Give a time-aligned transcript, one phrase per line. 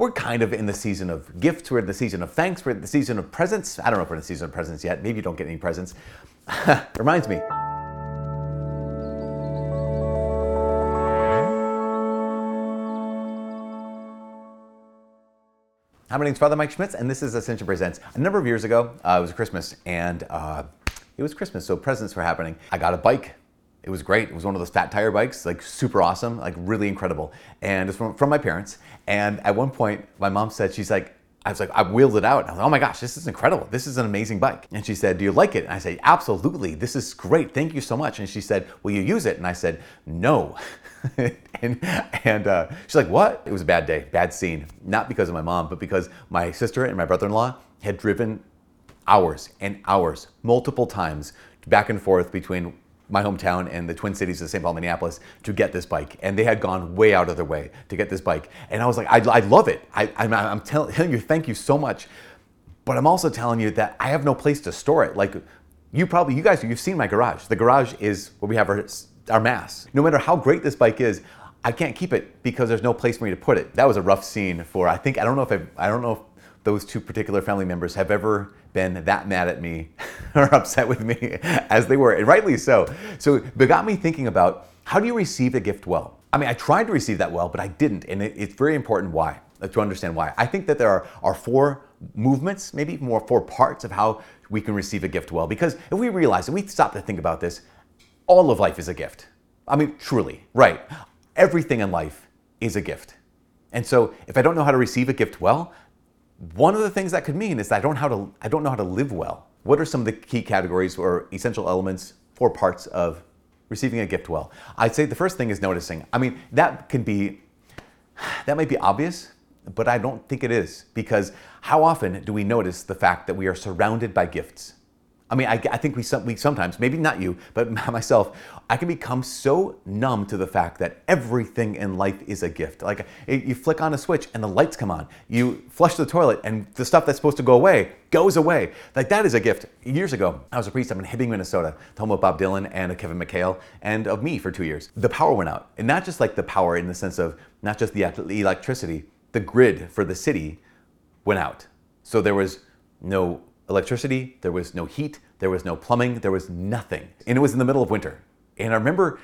[0.00, 2.72] we're kind of in the season of gifts, we're in the season of thanks, we're
[2.72, 3.78] in the season of presents.
[3.78, 5.02] I don't know if we're in the season of presents yet.
[5.02, 5.94] Maybe you don't get any presents.
[6.98, 7.36] Reminds me.
[16.08, 18.00] Hi, my name's Father Mike Schmitz, and this is Ascension Presents.
[18.14, 20.62] A number of years ago, uh, it was Christmas, and uh,
[21.18, 22.56] it was Christmas, so presents were happening.
[22.72, 23.34] I got a bike.
[23.82, 24.28] It was great.
[24.28, 27.32] It was one of those fat tire bikes, like super awesome, like really incredible.
[27.62, 28.78] And it's from, from my parents.
[29.06, 32.24] And at one point, my mom said, she's like, I was like, I wheeled it
[32.24, 32.44] out.
[32.44, 33.66] I was like, oh my gosh, this is incredible.
[33.70, 34.66] This is an amazing bike.
[34.72, 35.64] And she said, Do you like it?
[35.64, 36.74] And I said, Absolutely.
[36.74, 37.54] This is great.
[37.54, 38.18] Thank you so much.
[38.18, 39.38] And she said, Will you use it?
[39.38, 40.56] And I said, No.
[41.16, 41.78] and
[42.24, 43.42] and uh, she's like, What?
[43.46, 44.66] It was a bad day, bad scene.
[44.84, 47.96] Not because of my mom, but because my sister and my brother in law had
[47.96, 48.44] driven
[49.06, 51.32] hours and hours, multiple times,
[51.66, 52.74] back and forth between
[53.10, 54.62] my hometown and the Twin Cities of St.
[54.62, 56.16] Paul, Minneapolis to get this bike.
[56.22, 58.50] And they had gone way out of their way to get this bike.
[58.70, 59.86] And I was like, I, I love it.
[59.94, 62.06] I, I'm, I'm telling you, thank you so much.
[62.84, 65.16] But I'm also telling you that I have no place to store it.
[65.16, 65.34] Like
[65.92, 67.44] you probably, you guys, you've seen my garage.
[67.44, 68.86] The garage is where we have our,
[69.30, 69.86] our mass.
[69.92, 71.22] No matter how great this bike is,
[71.62, 73.74] I can't keep it because there's no place for me to put it.
[73.74, 76.00] That was a rough scene for, I think, I don't know if I, I don't
[76.00, 76.18] know if
[76.64, 79.90] those two particular family members have ever been that mad at me
[80.34, 82.92] or upset with me as they were, and rightly so.
[83.18, 86.18] So it got me thinking about how do you receive a gift well?
[86.32, 88.74] I mean, I tried to receive that well, but I didn't, and it, it's very
[88.74, 90.32] important why, uh, to understand why.
[90.36, 91.82] I think that there are, are four
[92.14, 95.46] movements, maybe more four parts of how we can receive a gift well.
[95.46, 97.62] Because if we realize, and we stop to think about this,
[98.26, 99.26] all of life is a gift.
[99.66, 100.80] I mean, truly, right?
[101.36, 102.28] Everything in life
[102.60, 103.14] is a gift.
[103.72, 105.72] And so if I don't know how to receive a gift well,
[106.54, 108.62] one of the things that could mean is that I don't, how to, I don't
[108.62, 109.46] know how to live well.
[109.62, 113.22] What are some of the key categories or essential elements, four parts of
[113.68, 114.50] receiving a gift well?
[114.78, 116.06] I'd say the first thing is noticing.
[116.12, 117.40] I mean, that can be,
[118.46, 119.32] that might be obvious,
[119.74, 123.34] but I don't think it is because how often do we notice the fact that
[123.34, 124.74] we are surrounded by gifts?
[125.30, 128.36] I mean, I, I think we, we sometimes, maybe not you, but myself,
[128.68, 132.82] I can become so numb to the fact that everything in life is a gift.
[132.82, 135.06] Like eh, you flick on a switch and the lights come on.
[135.28, 138.72] You flush the toilet and the stuff that's supposed to go away goes away.
[138.96, 139.66] Like that is a gift.
[139.84, 142.90] Years ago, I was a priest up in Hibbing, Minnesota, home of Bob Dylan and
[142.90, 144.90] of Kevin McHale and of me for two years.
[144.96, 145.70] The power went out.
[145.78, 149.40] And not just like the power in the sense of not just the electricity, the
[149.40, 150.60] grid for the city
[151.24, 151.66] went out.
[152.02, 152.60] So there was
[153.00, 157.08] no electricity, there was no heat, there was no plumbing, there was nothing.
[157.26, 158.20] And it was in the middle of winter.
[158.58, 159.20] And I remember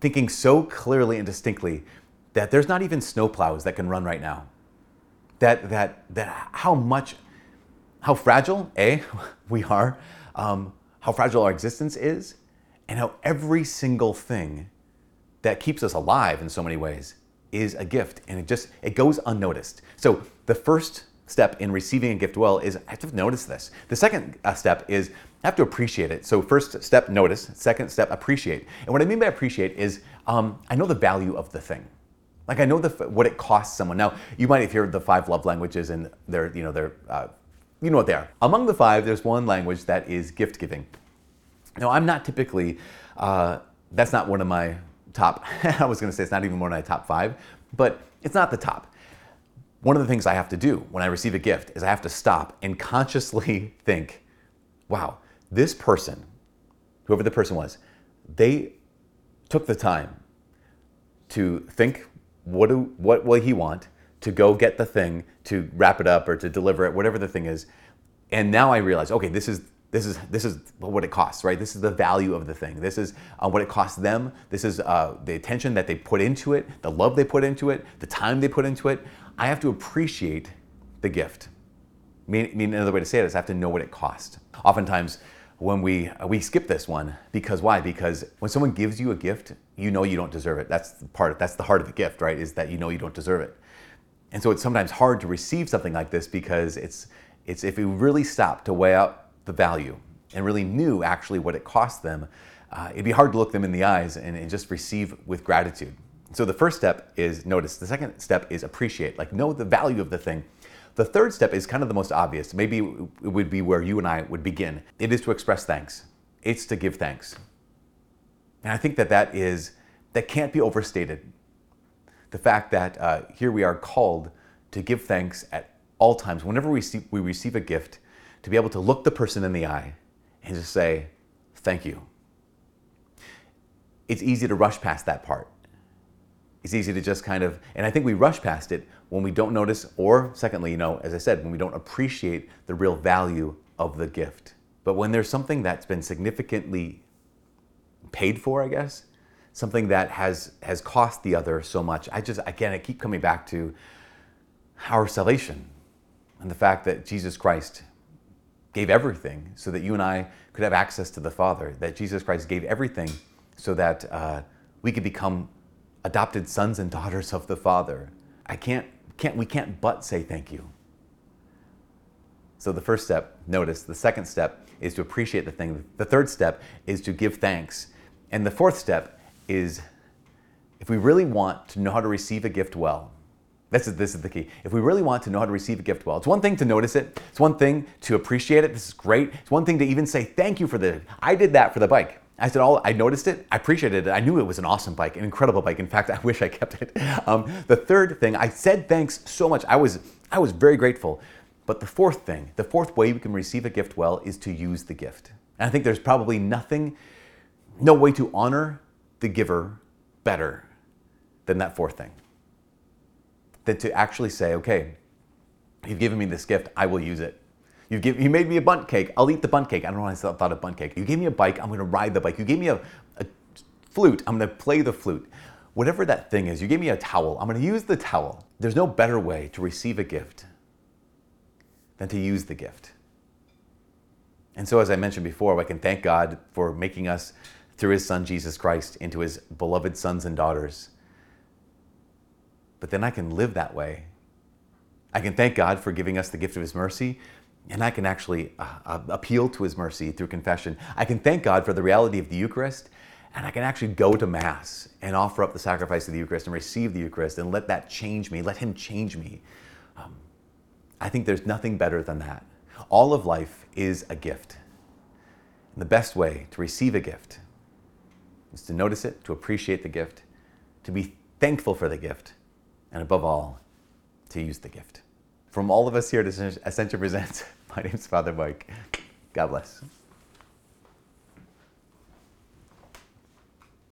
[0.00, 1.84] thinking so clearly and distinctly
[2.32, 4.46] that there's not even snowplows that can run right now.
[5.40, 7.16] That, that, that how much,
[8.00, 9.02] how fragile, A,
[9.48, 9.98] we are,
[10.34, 12.36] um, how fragile our existence is,
[12.88, 14.70] and how every single thing
[15.42, 17.16] that keeps us alive in so many ways
[17.52, 22.12] is a gift and it just it goes unnoticed so the first step in receiving
[22.12, 23.70] a gift well is I have to notice this.
[23.88, 25.10] The second uh, step is
[25.42, 26.24] I have to appreciate it.
[26.26, 27.50] So first step, notice.
[27.54, 28.66] Second step, appreciate.
[28.80, 31.86] And what I mean by appreciate is um, I know the value of the thing.
[32.46, 33.96] Like I know the what it costs someone.
[33.96, 37.28] Now you might have heard the five love languages, and they're you know they're uh,
[37.80, 38.28] you know what they are.
[38.42, 40.86] Among the five, there's one language that is gift giving.
[41.78, 42.78] Now I'm not typically
[43.16, 43.60] uh,
[43.92, 44.76] that's not one of my
[45.14, 45.44] top.
[45.80, 47.34] I was going to say it's not even one of my top five,
[47.74, 48.93] but it's not the top
[49.84, 51.88] one of the things I have to do when I receive a gift is I
[51.88, 54.24] have to stop and consciously think,
[54.88, 55.18] wow,
[55.52, 56.24] this person,
[57.04, 57.78] whoever the person was,
[58.34, 58.72] they
[59.50, 60.16] took the time
[61.28, 62.06] to think,
[62.44, 63.88] what, do, what will he want?
[64.22, 67.28] To go get the thing, to wrap it up or to deliver it, whatever the
[67.28, 67.66] thing is.
[68.30, 69.60] And now I realize, okay, this is
[69.94, 71.56] this is this is what it costs, right?
[71.56, 72.80] This is the value of the thing.
[72.80, 74.32] This is uh, what it costs them.
[74.50, 77.70] This is uh, the attention that they put into it, the love they put into
[77.70, 79.06] it, the time they put into it.
[79.36, 80.50] I have to appreciate
[81.00, 81.48] the gift.
[82.26, 83.90] I mean, mean another way to say it is I have to know what it
[83.90, 84.38] cost.
[84.64, 85.18] Oftentimes,
[85.58, 87.80] when we we skip this one because why?
[87.80, 90.68] Because when someone gives you a gift, you know you don't deserve it.
[90.68, 91.38] That's the part.
[91.38, 92.38] That's the heart of the gift, right?
[92.38, 93.56] Is that you know you don't deserve it.
[94.32, 97.08] And so it's sometimes hard to receive something like this because it's
[97.46, 99.96] it's if we really stop to weigh out the value
[100.32, 102.26] and really knew actually what it cost them,
[102.72, 105.44] uh, it'd be hard to look them in the eyes and, and just receive with
[105.44, 105.94] gratitude.
[106.34, 107.76] So the first step is notice.
[107.76, 110.44] The second step is appreciate, like know the value of the thing.
[110.96, 112.52] The third step is kind of the most obvious.
[112.52, 114.82] Maybe it would be where you and I would begin.
[114.98, 116.04] It is to express thanks.
[116.42, 117.36] It's to give thanks.
[118.62, 119.72] And I think that that is
[120.12, 121.32] that can't be overstated.
[122.30, 124.30] The fact that uh, here we are called
[124.72, 126.44] to give thanks at all times.
[126.44, 128.00] Whenever we, see, we receive a gift,
[128.42, 129.94] to be able to look the person in the eye
[130.42, 131.06] and just say,
[131.56, 132.02] thank you.
[134.08, 135.48] It's easy to rush past that part.
[136.64, 139.30] It's easy to just kind of, and I think we rush past it when we
[139.30, 142.96] don't notice, or secondly, you know, as I said, when we don't appreciate the real
[142.96, 144.54] value of the gift.
[144.82, 147.04] But when there's something that's been significantly
[148.12, 149.04] paid for, I guess,
[149.52, 153.20] something that has has cost the other so much, I just again I keep coming
[153.20, 153.74] back to
[154.88, 155.68] our salvation
[156.40, 157.82] and the fact that Jesus Christ
[158.72, 161.76] gave everything so that you and I could have access to the Father.
[161.80, 163.10] That Jesus Christ gave everything
[163.56, 164.42] so that uh,
[164.82, 165.48] we could become
[166.04, 168.10] adopted sons and daughters of the Father.
[168.46, 168.86] I can't,
[169.16, 170.68] can't, we can't but say thank you.
[172.58, 173.82] So the first step, notice.
[173.82, 175.84] The second step is to appreciate the thing.
[175.96, 177.88] The third step is to give thanks.
[178.30, 179.80] And the fourth step is
[180.80, 183.10] if we really want to know how to receive a gift well,
[183.70, 184.48] this is, this is the key.
[184.64, 186.56] If we really want to know how to receive a gift well, it's one thing
[186.56, 187.20] to notice it.
[187.30, 188.72] It's one thing to appreciate it.
[188.72, 189.32] This is great.
[189.34, 191.00] It's one thing to even say thank you for the.
[191.20, 192.22] I did that for the bike.
[192.38, 194.10] I said, all I noticed it, I appreciated it.
[194.10, 195.78] I knew it was an awesome bike, an incredible bike.
[195.78, 196.92] In fact, I wish I kept it.
[197.28, 199.64] Um, the third thing, I said thanks so much.
[199.66, 200.00] I was,
[200.32, 201.20] I was very grateful.
[201.66, 204.52] But the fourth thing, the fourth way we can receive a gift well is to
[204.52, 205.32] use the gift.
[205.58, 206.96] And I think there's probably nothing,
[207.80, 208.80] no way to honor
[209.20, 209.80] the giver
[210.24, 210.68] better
[211.46, 212.10] than that fourth thing.
[213.64, 214.96] Than to actually say, okay,
[215.86, 217.40] you've given me this gift, I will use it.
[217.94, 219.12] You give, you made me a Bundt cake.
[219.16, 219.84] I'll eat the Bundt cake.
[219.84, 220.94] I don't know why I thought of Bundt cake.
[220.96, 221.60] You gave me a bike.
[221.60, 222.40] I'm going to ride the bike.
[222.40, 222.80] You gave me a,
[223.18, 223.26] a
[223.88, 224.20] flute.
[224.26, 225.30] I'm going to play the flute.
[225.74, 227.38] Whatever that thing is, you gave me a towel.
[227.38, 228.48] I'm going to use the towel.
[228.58, 230.44] There's no better way to receive a gift
[231.98, 232.90] than to use the gift.
[234.56, 237.32] And so, as I mentioned before, I can thank God for making us
[237.76, 240.88] through his son Jesus Christ into his beloved sons and daughters.
[242.80, 244.06] But then I can live that way.
[245.12, 247.20] I can thank God for giving us the gift of his mercy
[247.70, 250.76] and I can actually uh, uh, appeal to his mercy through confession.
[250.96, 252.90] I can thank God for the reality of the Eucharist,
[253.34, 256.46] and I can actually go to Mass and offer up the sacrifice of the Eucharist
[256.46, 259.40] and receive the Eucharist and let that change me, let Him change me.
[259.96, 260.14] Um,
[261.00, 262.44] I think there's nothing better than that.
[262.90, 264.58] All of life is a gift.
[265.74, 267.40] And the best way to receive a gift
[268.52, 270.22] is to notice it, to appreciate the gift,
[270.84, 272.34] to be thankful for the gift,
[272.92, 273.58] and above all,
[274.28, 275.00] to use the gift.
[275.54, 277.44] From all of us here at Ascension Presents,
[277.76, 278.68] my name is Father Mike.
[279.34, 279.84] God bless.